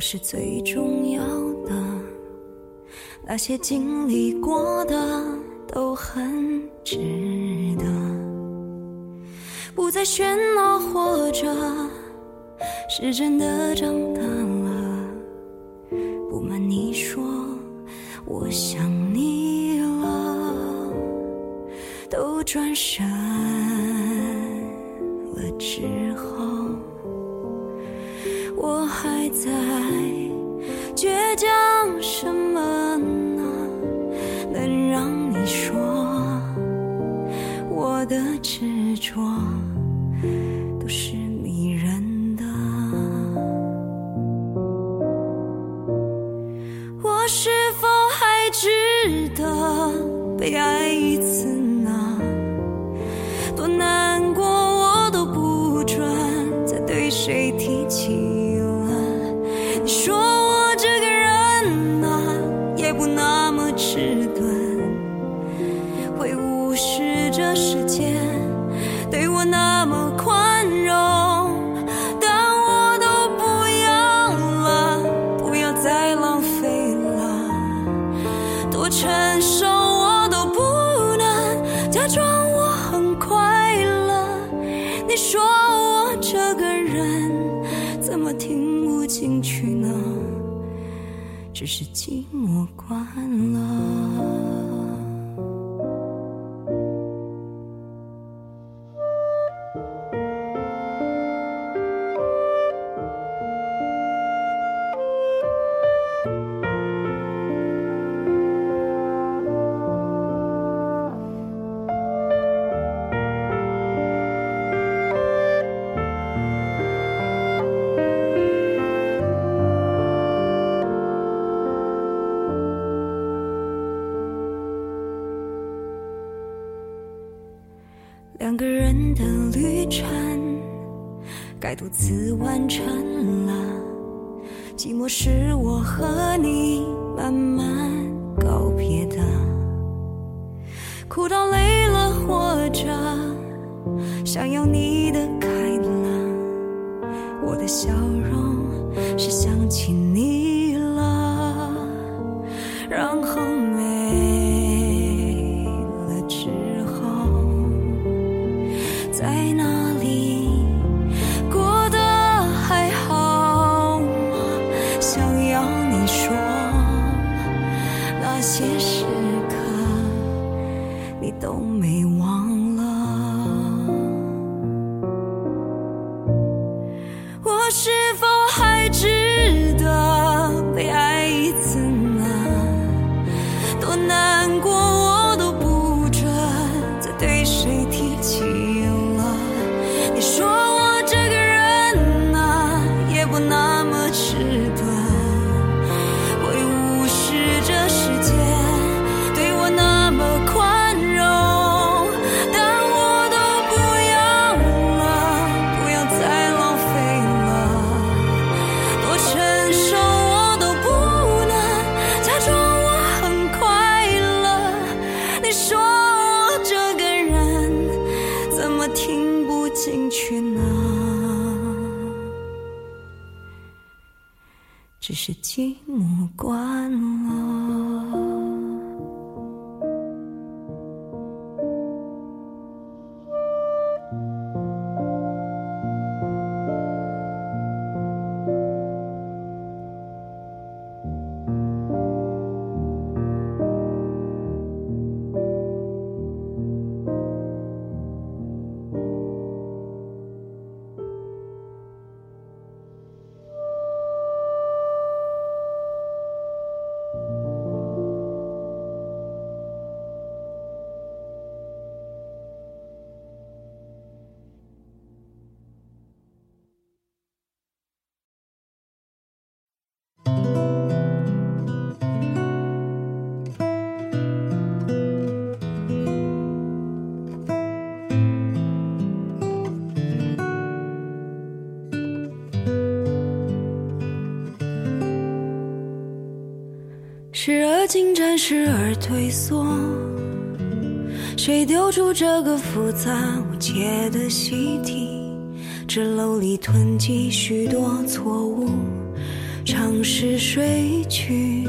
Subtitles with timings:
[0.00, 1.22] 不是最重要
[1.66, 1.74] 的，
[3.22, 5.22] 那些经历过的
[5.68, 6.96] 都很值
[7.78, 7.84] 得，
[9.74, 11.54] 不再喧闹，活着
[12.88, 15.06] 是真的长大了。
[16.30, 17.22] 不瞒你说，
[18.24, 20.90] 我想你了。
[22.08, 23.29] 都转身。
[131.92, 133.09] 此完成
[288.82, 289.66] 而退缩，
[291.36, 293.12] 谁丢出这个复杂
[293.52, 295.20] 无解的习题？
[295.86, 298.70] 纸篓里囤积许多错误，
[299.66, 301.68] 尝试睡去，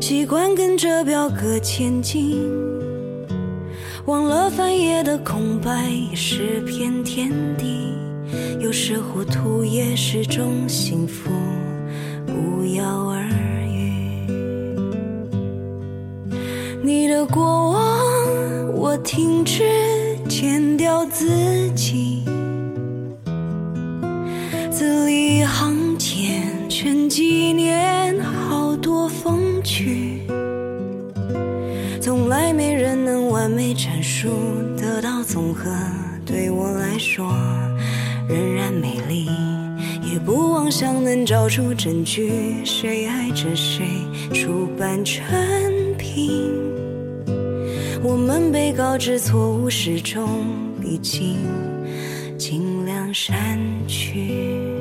[0.00, 2.36] 习惯跟着表格前进，
[4.06, 7.96] 忘了翻页的空白也是片天地，
[8.60, 11.32] 有时糊涂也是种幸福，
[12.26, 13.11] 不要
[16.94, 17.82] 你的过往，
[18.74, 19.64] 我停止
[20.28, 22.22] 剪掉自己，
[24.70, 30.20] 字里行间全纪念好多风趣，
[31.98, 34.28] 从来没人能完美阐述
[34.76, 35.70] 得到综合，
[36.26, 37.26] 对我来说
[38.28, 39.30] 仍然美丽。
[40.12, 43.86] 也不妄想能找出证据，谁爱着谁，
[44.34, 45.24] 出版成
[45.96, 46.61] 品。
[48.04, 50.44] 我们被告知错误始终，
[50.84, 51.36] 已经
[52.36, 54.71] 尽量删去。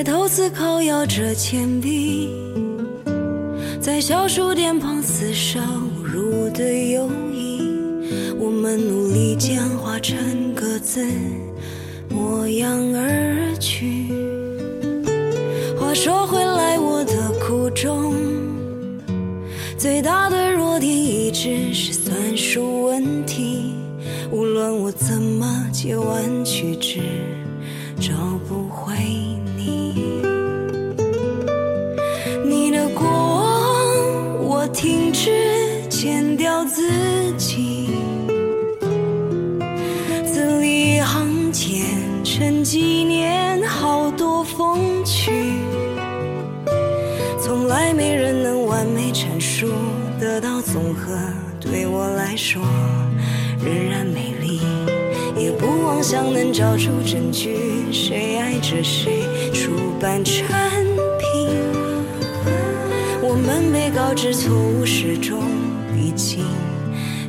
[0.00, 2.30] 歪头思考，摇着铅笔，
[3.78, 7.60] 在小数点旁厮杀侮辱的友谊。
[8.38, 11.06] 我们努力简化成各自
[12.08, 14.10] 模样而去。
[15.78, 18.14] 话说回来，我的苦衷，
[19.76, 23.74] 最大的弱点一直是算术问题。
[24.32, 26.74] 无论我怎么截弯曲
[56.10, 60.84] 想能找出证据，谁爱着谁，出版产
[61.20, 61.48] 品。
[63.22, 65.40] 我们被告知错误始终，
[65.96, 66.44] 已经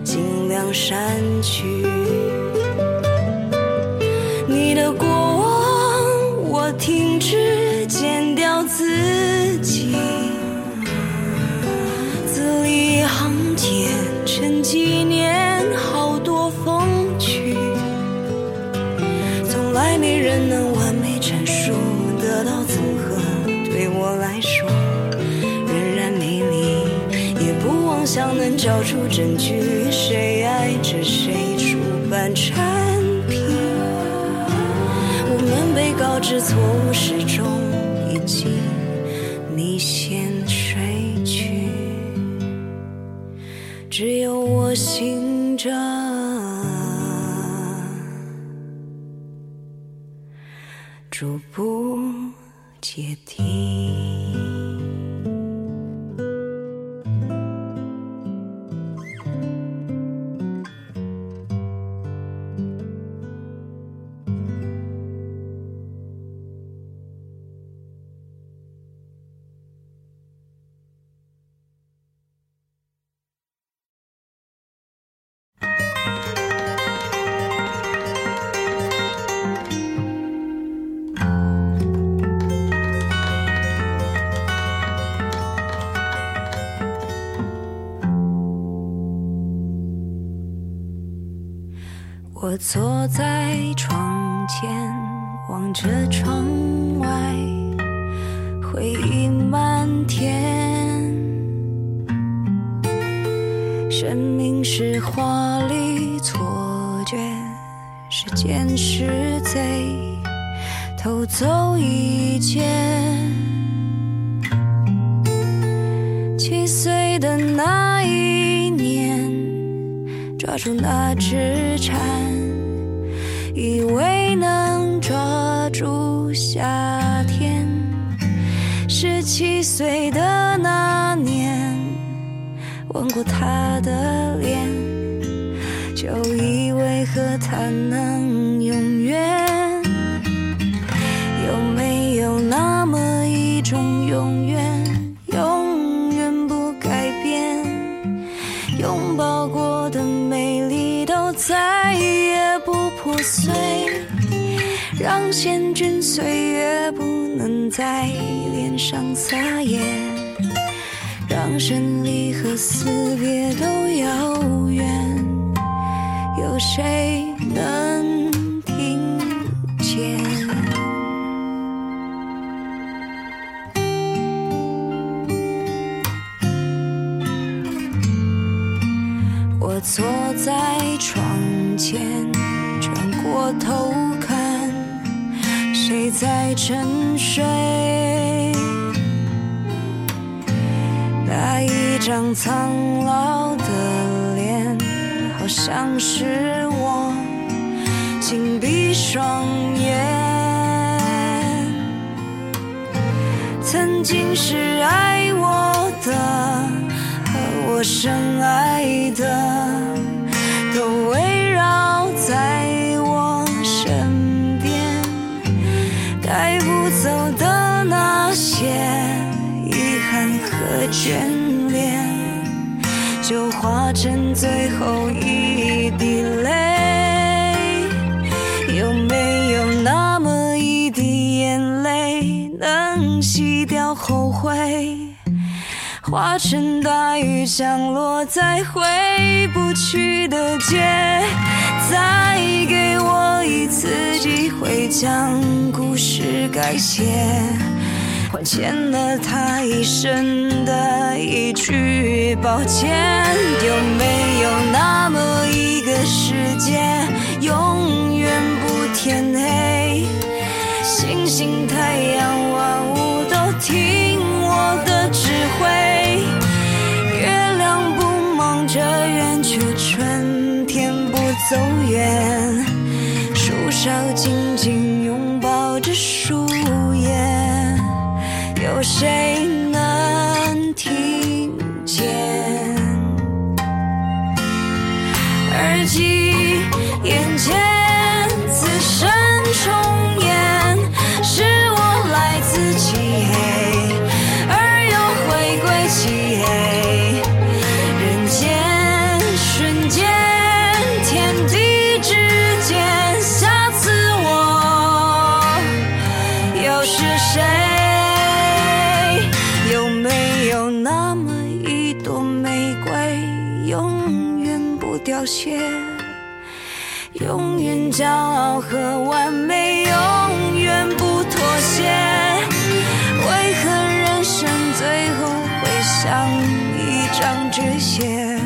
[0.03, 0.99] 尽量删
[1.43, 1.90] 去。
[24.41, 24.67] 说
[25.67, 26.81] 仍然美丽。
[27.39, 31.77] 也不妄想能找出证据，谁爱着谁，出
[32.09, 32.55] 版产
[33.27, 33.39] 品。
[35.29, 37.45] 我们被告知错误始终
[38.09, 38.47] 已经
[93.75, 94.69] 窗前，
[95.49, 96.45] 望着窗
[96.99, 97.07] 外，
[98.61, 100.41] 回忆漫天。
[103.89, 107.17] 生命是华丽错觉，
[108.09, 109.59] 时间是贼，
[110.97, 112.61] 偷走一切。
[116.37, 119.31] 七岁的那一年。
[120.37, 121.95] 抓住那只蝉，
[123.53, 127.67] 以为能抓住夏天。
[128.87, 131.75] 十七岁的那年，
[132.89, 134.69] 吻过他的脸，
[135.95, 138.20] 就以为和他能
[155.01, 157.01] 让险峻岁月不
[157.35, 159.79] 能在脸上撒野，
[161.27, 163.65] 让生离和死别都
[163.95, 164.85] 遥远，
[166.37, 168.31] 有谁能
[168.61, 169.17] 听
[169.79, 170.19] 见？
[179.59, 180.05] 我坐
[180.35, 180.53] 在
[180.99, 182.31] 窗前，
[182.79, 182.93] 转
[183.23, 183.91] 过头，
[185.91, 187.43] 谁在沉睡？
[191.25, 193.65] 那一张苍老的
[194.35, 194.77] 脸，
[195.37, 197.13] 好像是我，
[198.21, 199.45] 紧闭双
[199.75, 199.99] 眼。
[203.61, 206.13] 曾经是爱我的
[207.25, 207.33] 和
[207.67, 209.27] 我深爱的，
[223.31, 227.87] 就化成最后一滴泪。
[228.77, 234.97] 有没有那么一滴眼泪，能洗掉后悔？
[236.01, 238.81] 化成大雨降落在回
[239.53, 240.81] 不去的街，
[241.89, 247.05] 再给我一次机会将故事改写，
[248.31, 252.89] 还欠了他一生的一句抱歉。
[253.67, 256.79] 有没有那么一个世界，
[257.41, 260.05] 永远不天黑，
[260.81, 265.27] 星星太阳万物都听我的指
[265.59, 266.23] 挥。
[267.19, 271.17] 月亮不忙着圆，却春天不
[271.49, 271.57] 走
[271.89, 272.65] 远。
[273.35, 274.90] 树梢紧紧
[278.81, 282.03] 有谁能听见？
[285.53, 286.63] 耳机
[287.03, 287.55] 眼前
[288.49, 289.07] 此生
[289.63, 289.71] 重
[290.25, 290.75] 演，
[291.21, 291.77] 是我
[292.11, 292.97] 来自漆
[293.29, 293.35] 黑，
[294.49, 294.51] 而
[294.89, 294.97] 又
[295.29, 295.29] 回
[295.61, 296.49] 归漆黑。
[298.01, 298.41] 人间
[299.37, 300.09] 瞬间，
[301.05, 302.15] 天地之
[302.67, 302.81] 间，
[303.21, 303.91] 下次
[304.23, 304.25] 我
[306.55, 307.79] 又是谁？
[315.21, 315.55] 不凋谢？
[317.13, 321.83] 永远骄傲和完美，永远不妥协。
[321.83, 325.29] 为何人生最后
[325.61, 326.27] 会像
[326.75, 328.39] 一张纸屑？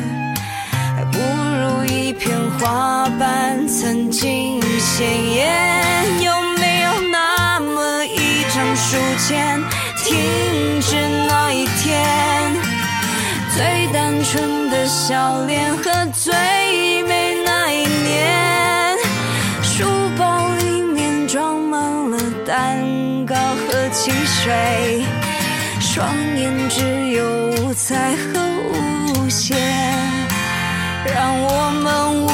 [0.94, 6.20] 还不如一片花瓣曾经鲜艳。
[6.20, 9.58] 有没有那么一张书签，
[10.04, 10.94] 停止
[11.26, 12.54] 那一天？
[13.56, 16.34] 最单纯的笑脸和最
[24.46, 25.02] 谁，
[25.80, 26.06] 双
[26.36, 28.38] 眼只有五彩和
[29.18, 29.58] 无限，
[31.04, 32.28] 让我们无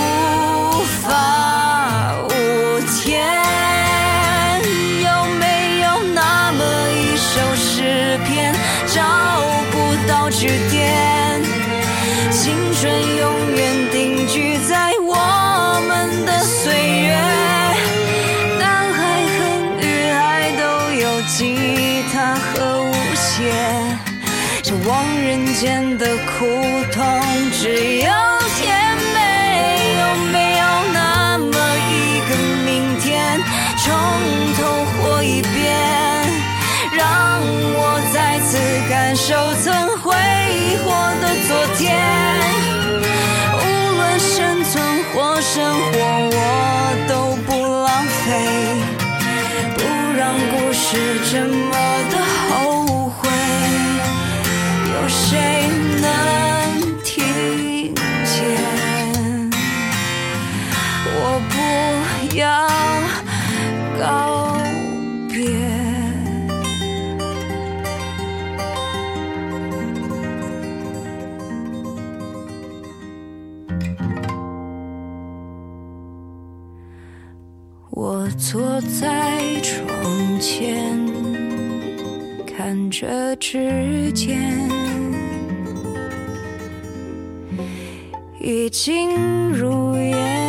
[39.13, 40.11] 感受曾挥
[40.83, 42.01] 霍的昨天？
[43.59, 43.61] 无
[43.95, 44.73] 论生存
[45.13, 45.99] 或生活，
[46.33, 46.37] 我
[47.07, 47.91] 都不浪
[48.25, 48.31] 费，
[49.77, 49.81] 不
[50.17, 50.97] 让故事
[51.31, 51.72] 这么
[78.53, 81.01] 坐在窗前，
[82.47, 84.69] 看着指尖，
[88.39, 89.09] 已经
[89.51, 90.42] 如烟。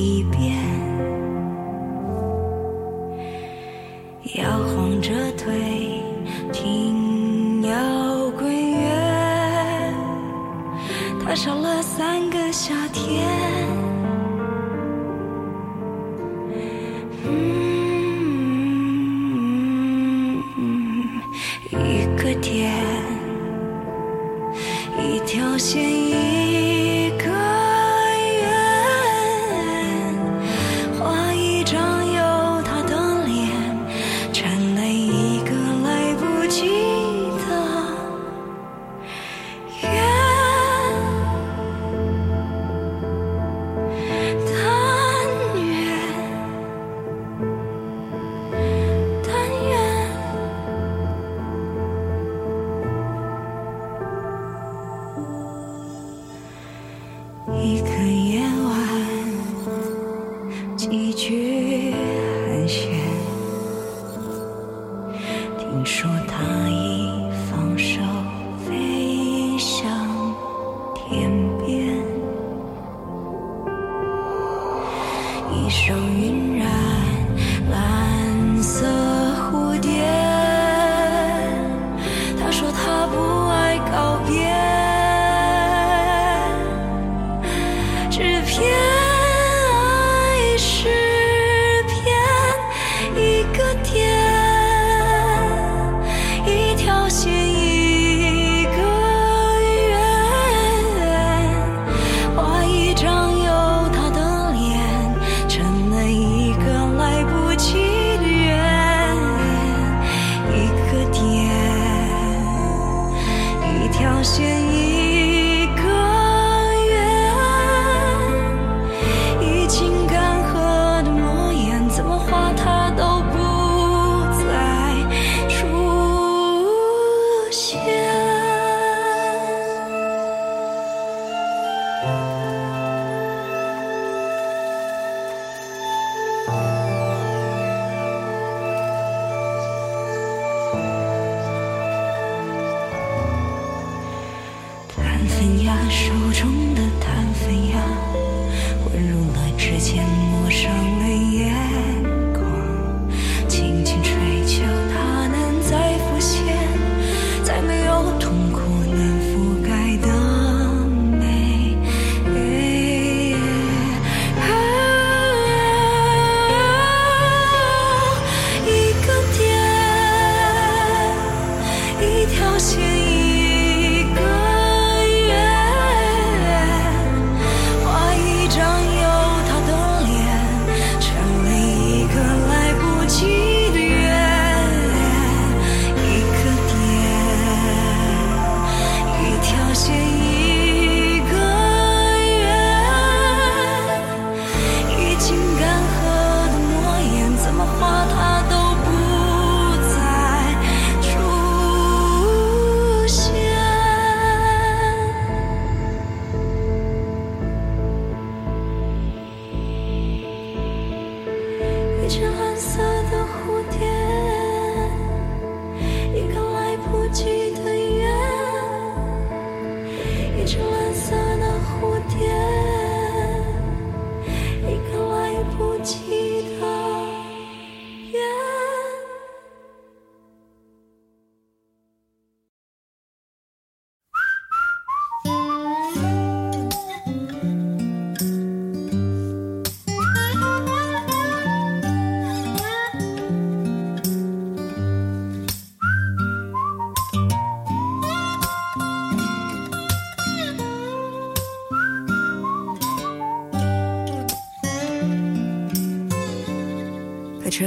[0.00, 0.54] 一遍，
[4.36, 6.00] 摇晃着腿，
[6.52, 6.97] 听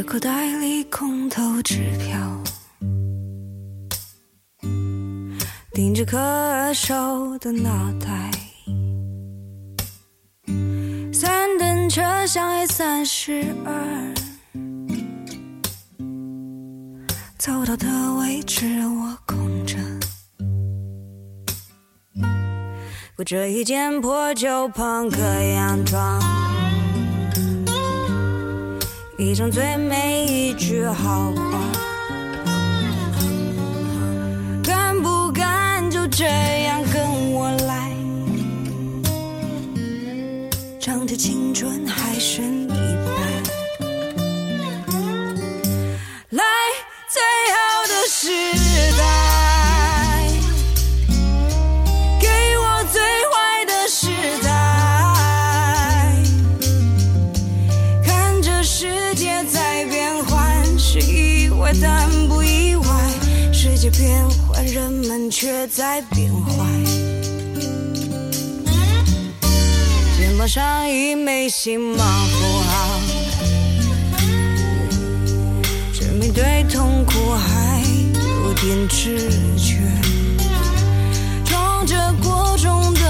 [0.03, 2.43] 口袋里空头支票，
[5.73, 6.17] 盯着可
[6.73, 8.31] 笑的脑袋，
[11.13, 14.13] 三等车厢还三十二，
[17.37, 17.87] 走到的
[18.19, 19.77] 位置我空着，
[23.15, 26.21] 过着一件破旧朋克洋装。
[29.21, 31.59] 一生最美一句好话，
[34.63, 37.91] 敢不敢就这样跟我来？
[40.79, 42.60] 唱着青春还是。
[65.73, 66.65] 在变坏，
[70.17, 72.99] 肩膀上一枚星芒符号，
[75.97, 77.81] 证明对痛苦还
[78.17, 79.79] 有点知觉，
[81.45, 83.00] 装着过重。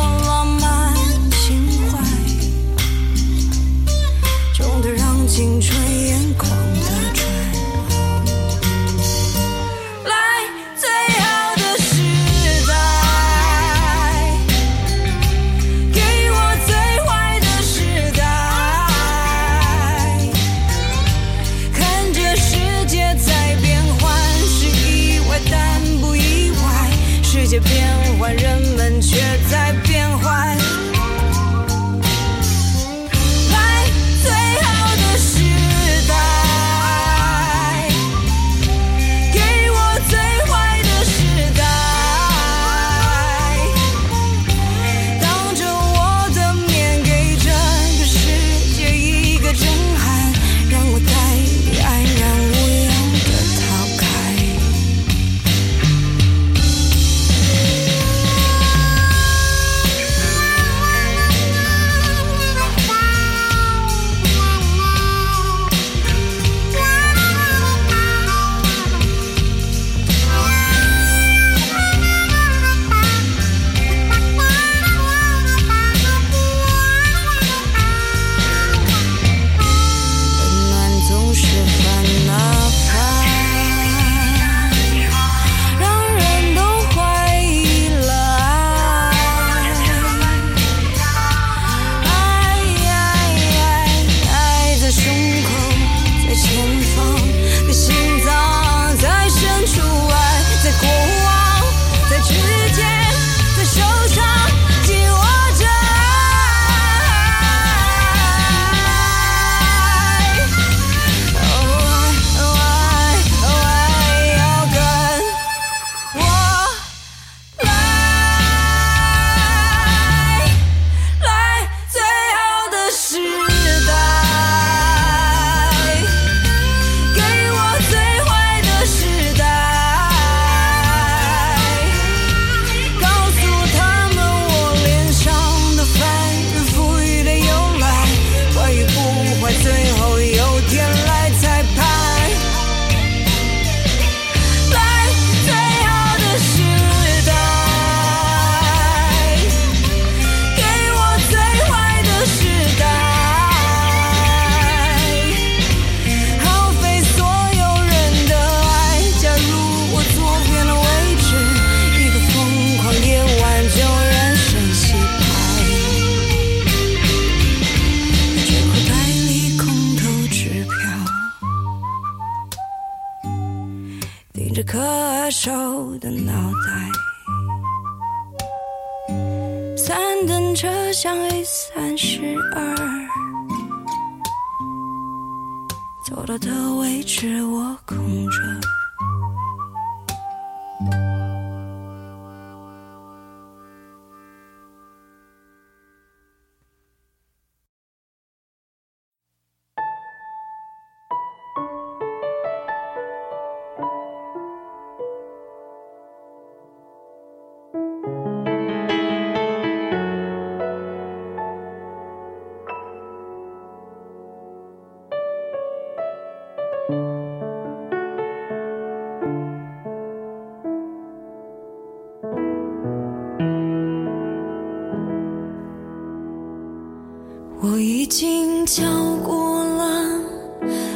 [228.12, 228.84] 经交
[229.24, 230.20] 过了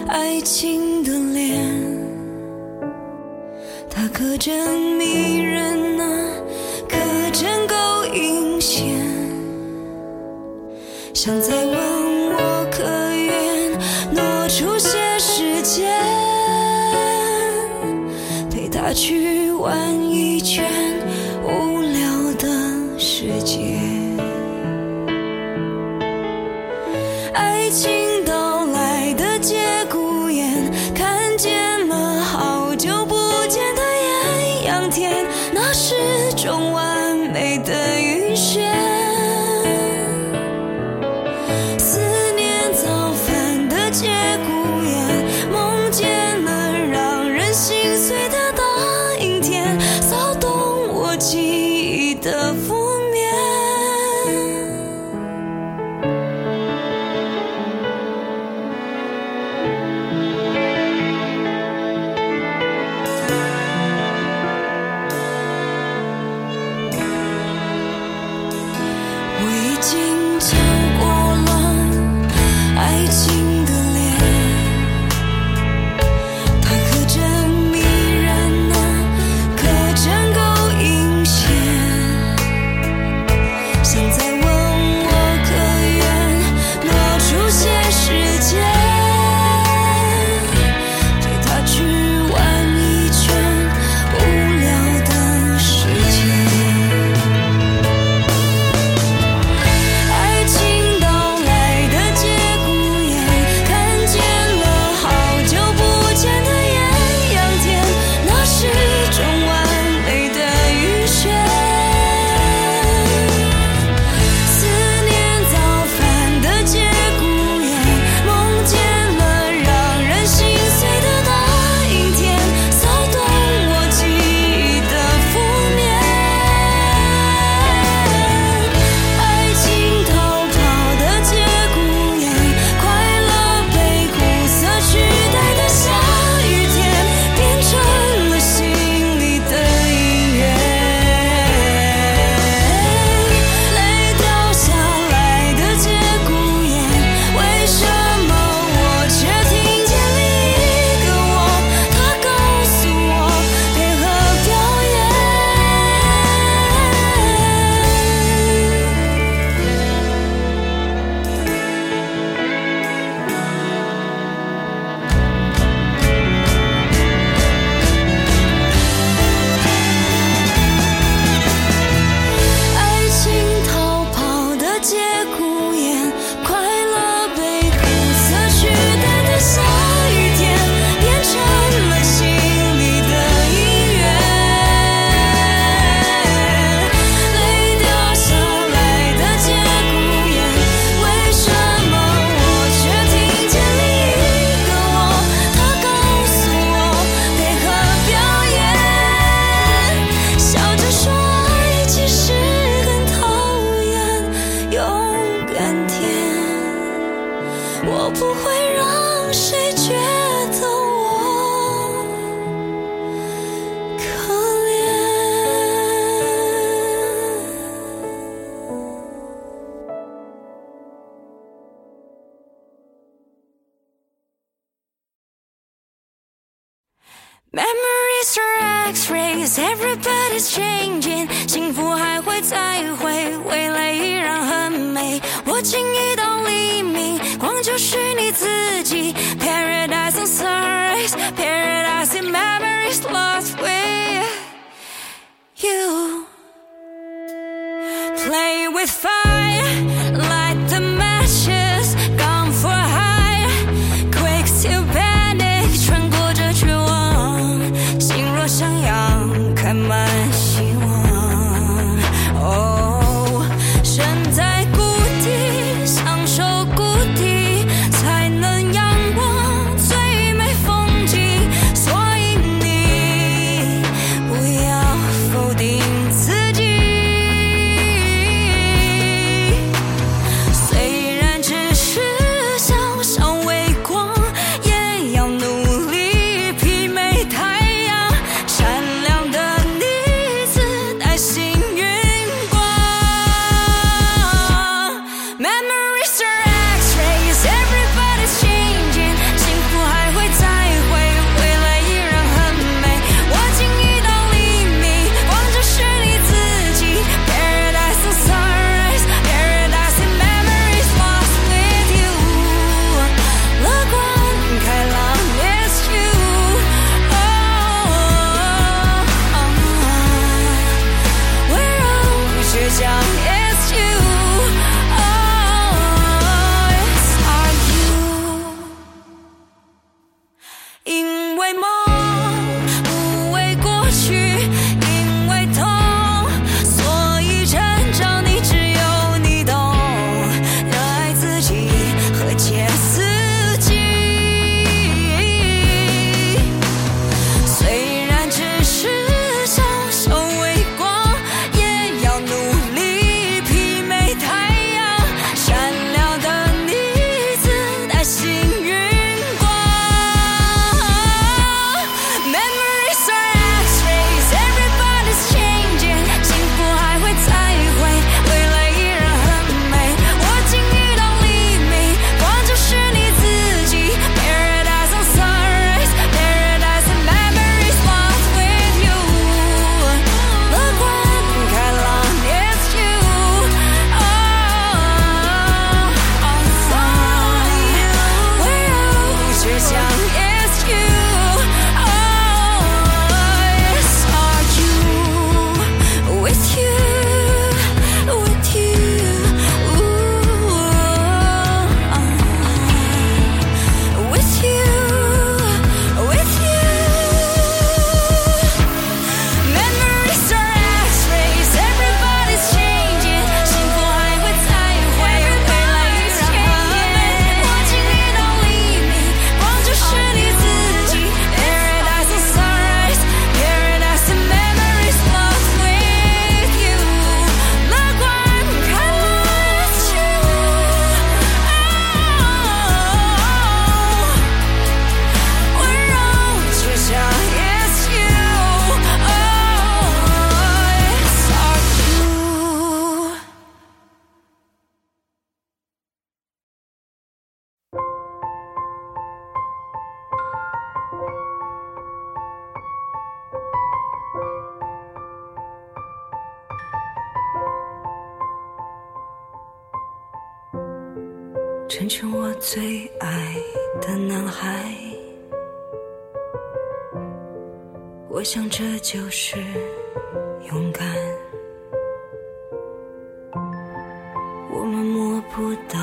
[0.10, 1.64] 爱情的脸，
[3.90, 6.06] 它可真迷人、啊，
[6.90, 6.98] 可
[7.32, 9.00] 真够阴险，
[11.14, 11.85] 想再问。
[237.66, 239.12] 就是你自己。
[239.40, 244.30] Paradise on sunrise, paradise in memories lost with
[245.58, 246.05] you.
[461.68, 463.36] 成全我最爱
[463.82, 464.72] 的男孩。
[468.08, 469.38] 我想这就是
[470.52, 470.86] 勇敢。
[474.52, 475.80] 我们摸不到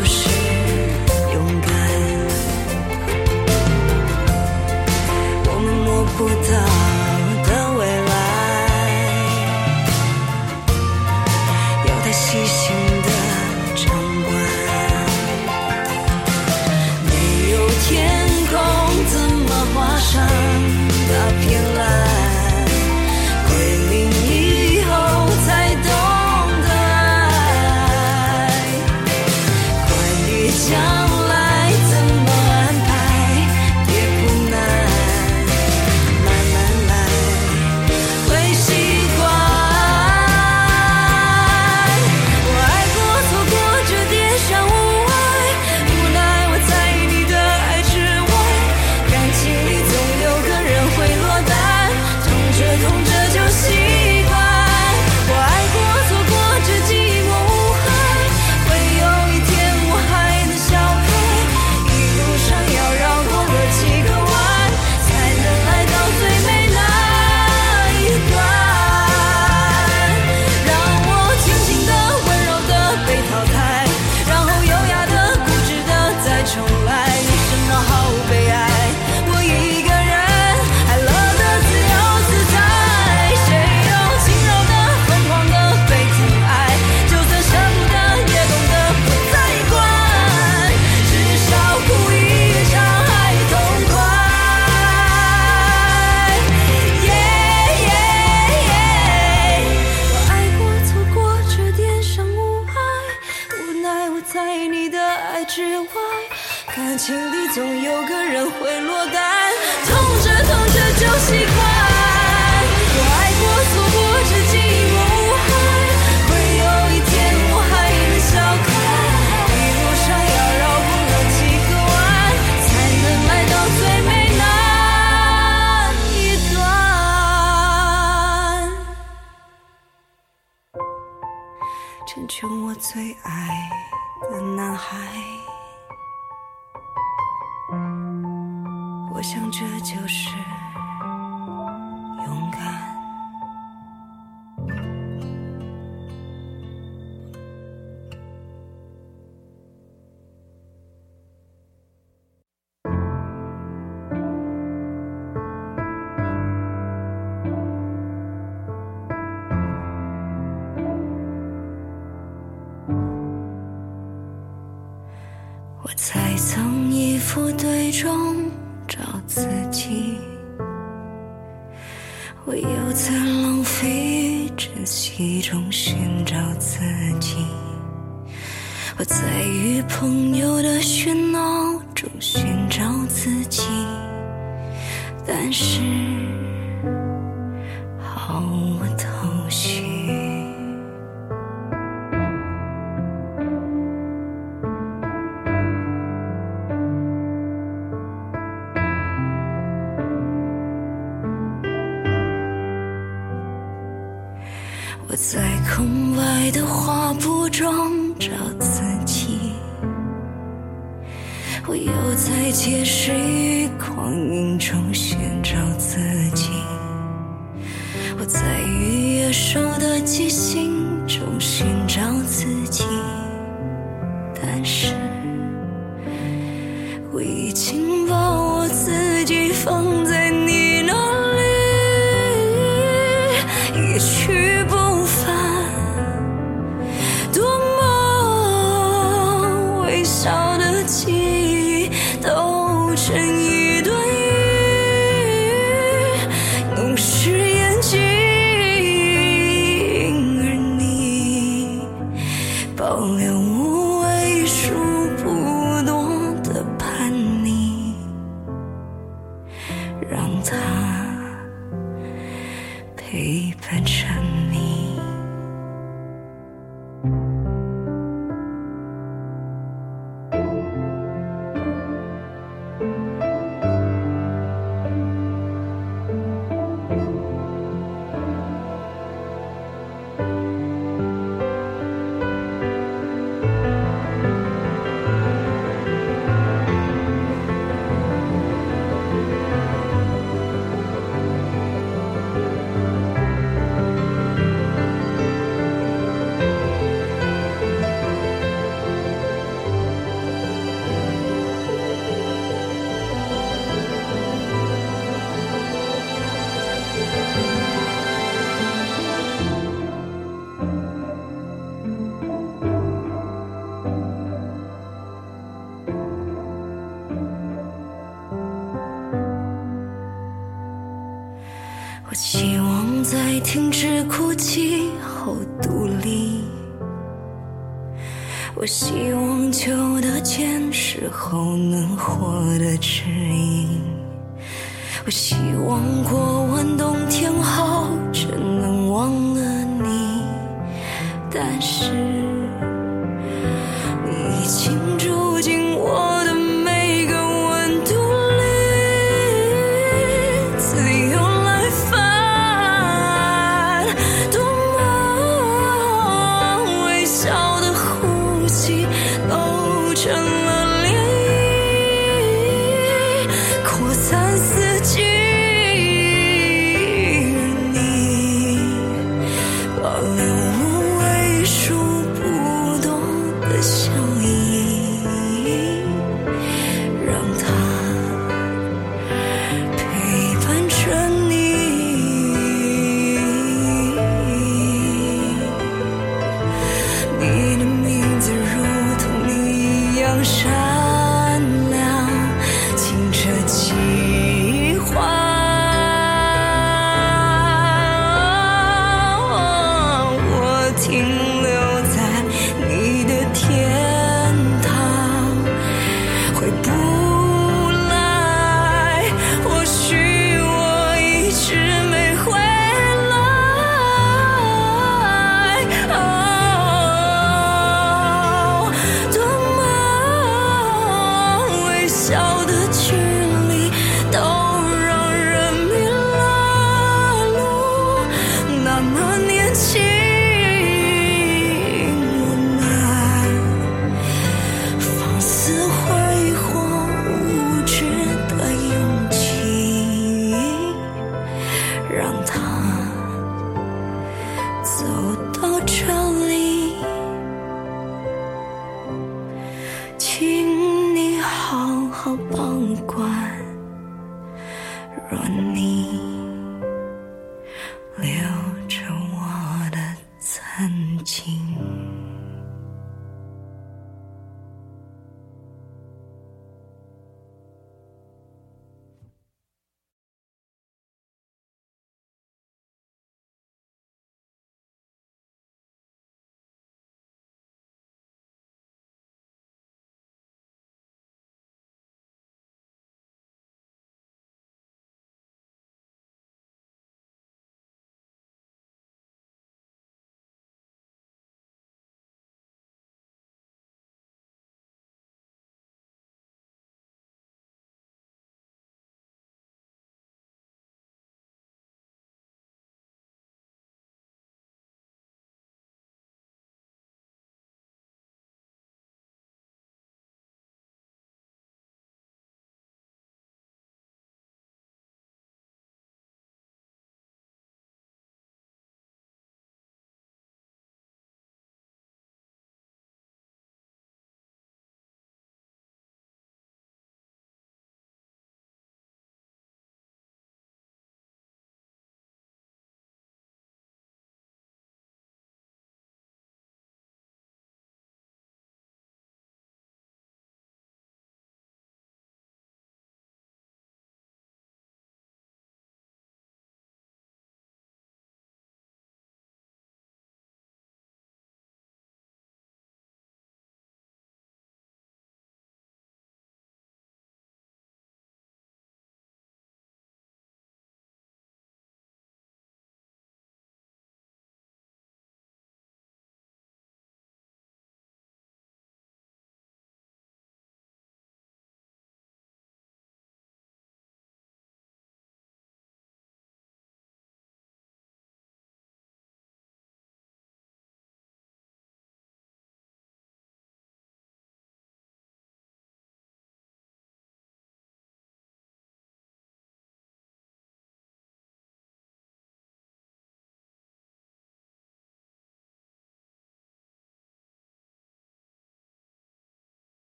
[0.00, 0.30] 不是
[1.34, 1.70] 勇敢。
[5.46, 6.69] 我们摸不到
[107.52, 108.19] 总有个
[179.00, 183.66] 我在与朋友的喧闹中寻找自己
[185.26, 185.80] 但是
[187.98, 188.42] 好
[335.10, 335.34] 希
[335.66, 336.29] 望过